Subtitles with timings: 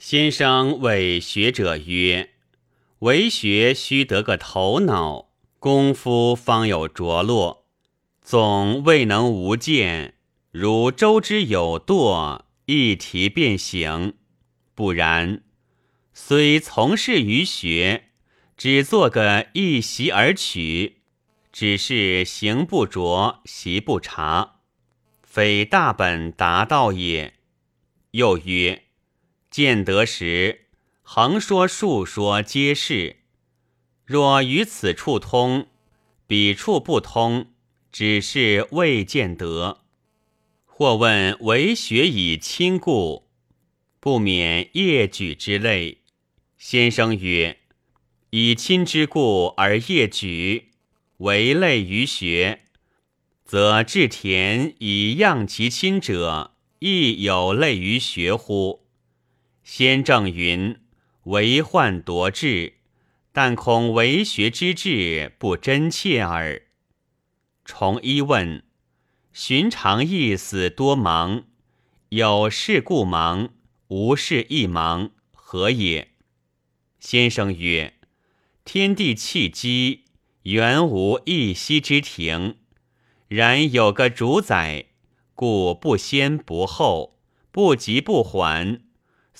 [0.00, 2.30] 先生谓学者曰
[3.00, 7.66] ：“为学须得个头脑，功夫方有着落。
[8.22, 10.14] 总未能无见，
[10.52, 14.14] 如周之有惰，一提便行；
[14.74, 15.42] 不然，
[16.14, 18.04] 虽从事于学，
[18.56, 21.02] 只做个一习而取，
[21.52, 24.60] 只是行不着，习不察，
[25.22, 27.34] 非大本达道也。”
[28.12, 28.84] 又曰。
[29.50, 30.66] 见得时，
[31.02, 33.16] 横说竖说皆是；
[34.04, 35.66] 若于此处通，
[36.28, 37.52] 彼处不通，
[37.90, 39.80] 只是未见得。
[40.66, 43.28] 或问为学以亲故，
[43.98, 45.98] 不免业举之类。
[46.56, 47.58] 先生曰：
[48.30, 50.68] 以亲之故而业举，
[51.16, 52.60] 为类于学，
[53.44, 58.79] 则治田以样其亲者，亦有类于学乎？
[59.72, 60.80] 先正云
[61.30, 62.74] ：“为患夺志，
[63.30, 66.62] 但恐为学之志不真切耳。”
[67.64, 68.64] 重一问
[69.32, 71.44] ：“寻常意思多忙，
[72.08, 73.50] 有事故忙，
[73.86, 76.08] 无事亦忙，何也？”
[76.98, 77.94] 先生曰
[78.66, 80.06] ：“天地气机，
[80.42, 82.56] 原无一息之停，
[83.28, 84.86] 然有个主宰，
[85.36, 87.20] 故不先不后，
[87.52, 88.82] 不急不缓。”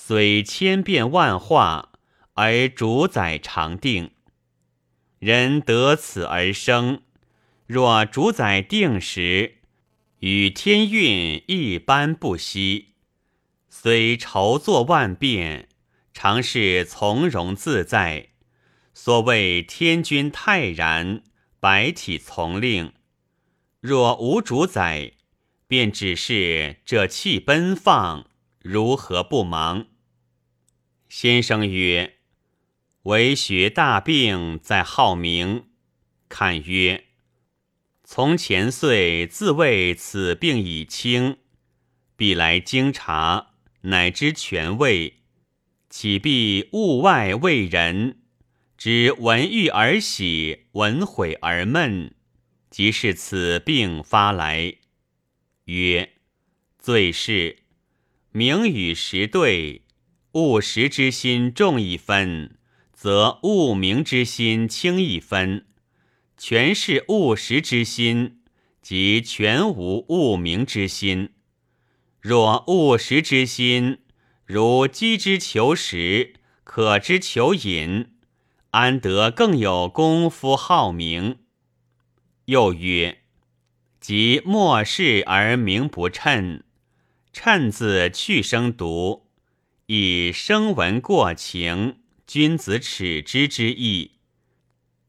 [0.03, 1.93] 虽千变万化，
[2.33, 4.11] 而主宰常定。
[5.19, 7.03] 人得此而生，
[7.67, 9.59] 若主宰定时，
[10.21, 12.95] 与天运一般不息。
[13.69, 15.69] 虽筹作万变，
[16.13, 18.31] 常是从容自在。
[18.95, 21.23] 所谓天君泰然，
[21.61, 22.95] 百体从令。
[23.81, 25.13] 若无主宰，
[25.69, 28.27] 便只是这气奔放。
[28.63, 29.87] 如何不忙？
[31.11, 32.19] 先生曰
[33.03, 35.65] ：“为学大病在好名。
[36.29, 37.07] 看曰：
[38.05, 41.39] 从前岁自谓此病已轻，
[42.15, 45.17] 必来经察，乃知全位，
[45.89, 48.21] 岂必物外为人？
[48.79, 52.15] 知闻欲而喜，闻悔而闷，
[52.71, 54.77] 即是此病发来。
[55.65, 56.13] 曰：
[56.79, 57.65] 最是。”
[58.31, 59.83] 名与实对，
[60.33, 62.57] 务实之心重一分，
[62.93, 65.65] 则务名之心轻一分；
[66.37, 68.41] 全是务实之心，
[68.81, 71.31] 即全无务名之心。
[72.21, 73.99] 若务实之心，
[74.45, 78.13] 如饥之求食，渴之求饮，
[78.71, 81.39] 安得更有功夫好名？
[82.45, 83.23] 又曰：
[84.01, 86.63] 即末世而名不称。
[87.33, 89.30] 趁字去声读，
[89.93, 94.21] 以声闻过情，君子耻之之意。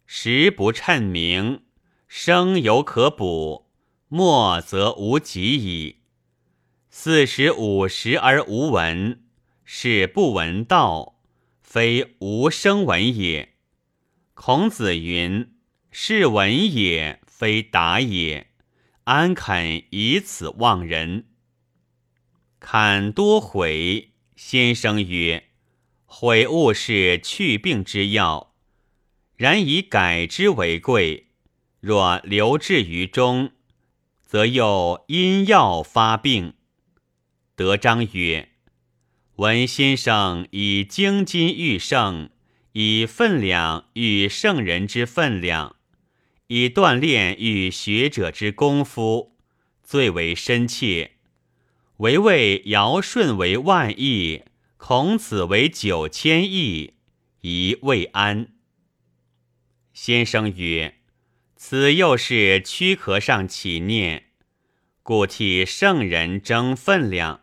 [0.08, 1.62] 时不称名，
[2.08, 3.70] 声犹可补，
[4.08, 5.98] 莫则无及矣。
[6.90, 9.22] 四十五十而无闻，
[9.64, 11.22] 是不闻道，
[11.62, 13.54] 非无声闻也。
[14.34, 15.54] 孔子云
[15.94, 18.48] ：“是闻也，非达也。”
[19.06, 21.28] 安肯以此忘人？
[22.60, 24.11] 坎多悔，
[24.44, 25.50] 先生曰
[26.04, 28.56] ：“悔悟是去病之药，
[29.38, 31.28] 然以改之为贵。
[31.80, 33.52] 若留置于中，
[34.26, 36.56] 则又因药发病。”
[37.56, 38.50] 德章曰
[39.38, 42.32] ：“闻先生以精金喻圣，
[42.74, 45.76] 以分量喻圣人之分量，
[46.48, 49.38] 以锻炼与学者之功夫，
[49.84, 51.11] 最为深切。”
[52.02, 54.46] 唯谓尧舜为万亿，
[54.78, 56.96] 孔子为九千亿，
[57.42, 58.48] 宜未安。
[59.94, 60.96] 先生曰
[61.56, 64.32] ：“此又是躯壳上起念，
[65.04, 67.42] 故替圣人争分量。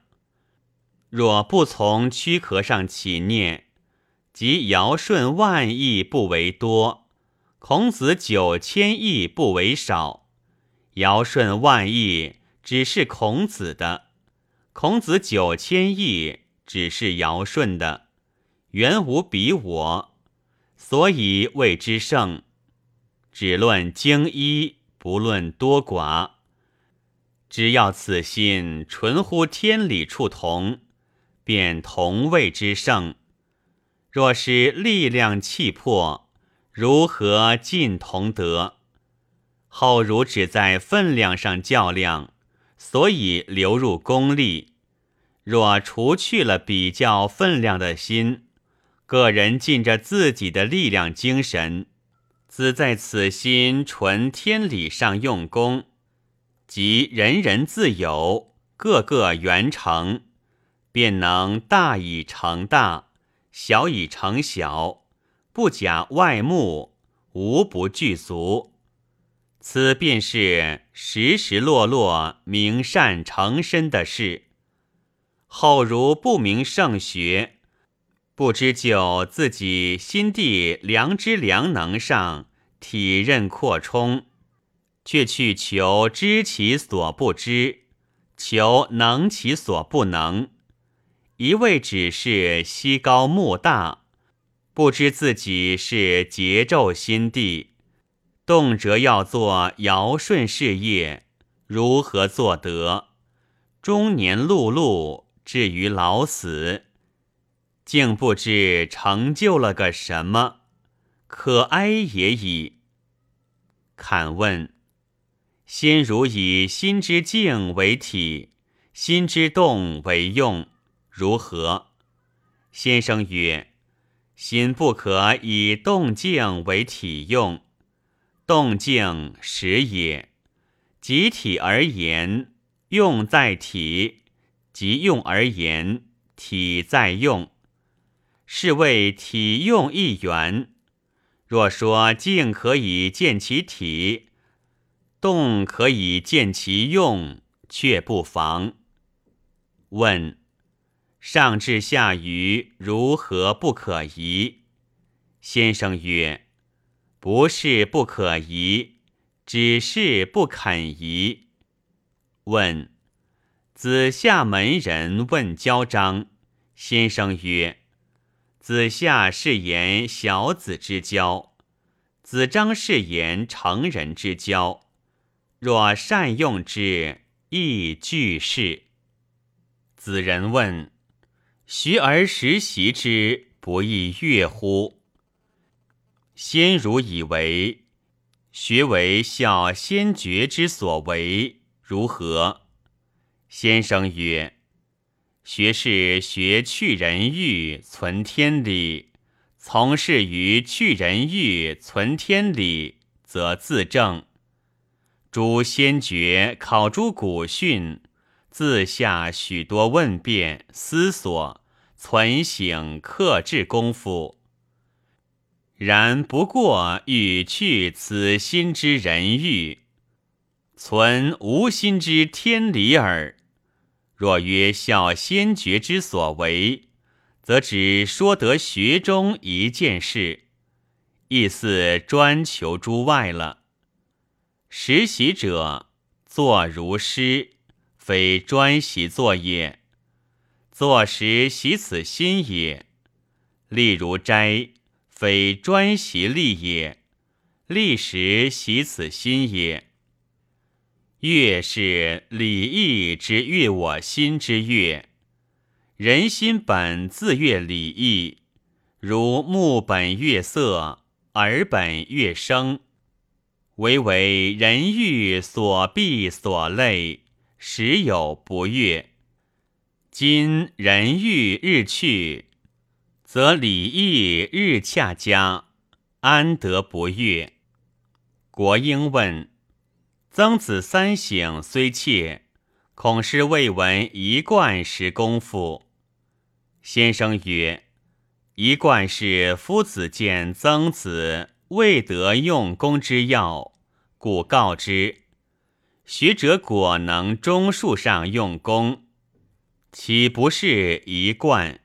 [1.09, 3.67] 若不从躯壳上起念，
[4.33, 7.07] 即尧舜万亿不为多，
[7.61, 10.27] 孔子九千亿不为少。
[10.95, 14.07] 尧舜万亿只是孔子的。”
[14.81, 18.07] 孔子九千亿只是尧舜的，
[18.71, 20.15] 原无比我，
[20.77, 22.43] 所以谓之圣。
[23.33, 26.31] 只论精一，不论多寡。
[27.51, 30.79] 只要此心纯乎天理处同，
[31.43, 33.17] 便同谓之圣。
[34.13, 36.31] 若是力量气魄，
[36.71, 38.77] 如何尽同德？
[39.67, 42.33] 后如只在分量上较量。
[42.79, 44.73] 所以流入功利。
[45.45, 48.45] 若除去了比较分量的心，
[49.05, 51.87] 个人尽着自己的力量精神，
[52.47, 55.85] 自在此心纯天理上用功，
[56.67, 60.23] 即人人自有，个个圆成，
[60.93, 63.07] 便能大以成大，
[63.51, 65.05] 小以成小，
[65.53, 66.95] 不假外目，
[67.33, 68.75] 无不具足。
[69.61, 74.45] 此便是时时落落明善成身的事。
[75.47, 77.59] 后如不明圣学，
[78.35, 82.47] 不知就自己心地良知良能上
[82.79, 84.27] 体认扩充，
[85.05, 87.81] 却去求知其所不知，
[88.37, 90.51] 求能其所不能，
[91.39, 94.05] 一味只是西高目大，
[94.73, 97.71] 不知自己是节奏心地，
[98.49, 101.25] 动辄要做尧舜事业，
[101.67, 103.09] 如何做得？
[103.83, 105.25] 中年碌碌。
[105.45, 106.87] 至于老死，
[107.85, 110.61] 竟不知成就了个什么，
[111.27, 112.79] 可哀也已。
[113.97, 114.73] 坎问：
[115.67, 118.55] 先如以心之静为体，
[118.95, 120.67] 心之动为用，
[121.11, 121.89] 如何？
[122.73, 123.75] 先生曰：
[124.35, 127.61] 心不可以动静为体用，
[128.49, 130.31] 动静实也。
[131.03, 132.55] 集体而言，
[132.89, 134.23] 用在体。
[134.73, 136.05] 即用而言，
[136.35, 137.51] 体在用，
[138.47, 140.71] 是谓体用一元。
[141.47, 144.31] 若说静可以见其体，
[145.21, 148.73] 动可以见其用，却不妨。
[149.91, 150.39] 问：
[151.21, 154.61] 上至下愚，如何不可疑？
[155.43, 156.48] 先生曰：
[157.21, 158.97] 不是不可移，
[159.45, 161.49] 只是不肯移。
[162.45, 162.91] 问。
[163.75, 166.27] 子夏门人问交章，
[166.75, 167.79] 先生曰
[168.59, 171.55] ：“子夏是言小子之交，
[172.25, 174.81] 子张是言成人之交。
[175.61, 178.83] 若善用之，亦俱是。”
[179.97, 180.91] 子人问
[181.65, 184.98] ：“学而时习之，不亦乐乎？”
[186.41, 187.87] 先儒以为
[188.53, 192.61] 学为孝先觉之所为，如何？
[193.49, 194.55] 先生曰
[195.43, 199.09] ：“学是学去人欲，存天理；
[199.59, 204.25] 从事于去人欲，存天理，则自正。
[205.33, 208.01] 诸先觉考诸古训，
[208.49, 211.65] 自下许多问辩思索，
[211.97, 214.38] 存省克制功夫。
[215.79, 219.79] 然不过欲去此心之人欲，
[220.77, 223.37] 存无心之天理耳。”
[224.17, 226.89] 若曰效先觉之所为，
[227.41, 230.47] 则只说得学中一件事，
[231.29, 233.63] 意似专求诸外了。
[234.69, 235.87] 实习者
[236.27, 237.51] 作如师，
[237.97, 239.79] 非专习作也；
[240.73, 242.87] 作时习此心也。
[243.69, 244.71] 例如斋，
[245.19, 246.99] 非专习立也；
[247.67, 249.89] 立时习此心也。
[251.19, 255.07] 乐是礼义之悦我心之乐，
[255.97, 258.39] 人心本自悦礼义，
[259.01, 261.01] 如目本悦色，
[261.35, 262.79] 耳本悦声，
[263.75, 267.25] 唯为人欲所避所累，
[267.59, 269.11] 时有不悦。
[270.13, 272.45] 今人欲日去，
[273.31, 275.67] 则礼义日恰佳，
[276.21, 277.53] 安得不悦？
[278.51, 279.51] 国英问。
[280.31, 282.47] 曾子三省虽切，
[282.95, 285.85] 恐是未闻一贯时功夫。
[286.81, 287.85] 先生曰
[288.57, 293.73] ：“一贯是夫子见曾子未得用功之要，
[294.17, 295.25] 故告之。
[296.07, 299.03] 学者果能中术上用功，
[299.93, 301.81] 岂不是一贯？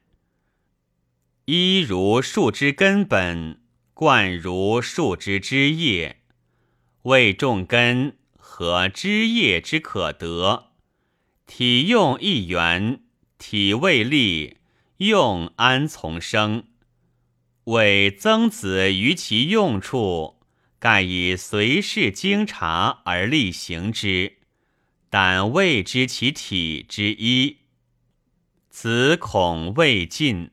[1.46, 3.62] 一如树之根本，
[3.94, 6.22] 贯如树之枝叶，
[7.04, 8.18] 谓种根。”
[8.56, 10.74] 和枝叶之可得，
[11.48, 13.02] 体用一元，
[13.40, 14.58] 体未立，
[14.98, 16.66] 用安从生？
[17.64, 20.42] 为曾子于其用处，
[20.78, 24.38] 盖以随事经察而力行之，
[25.10, 27.58] 但未知其体之一，
[28.70, 30.52] 此恐未尽。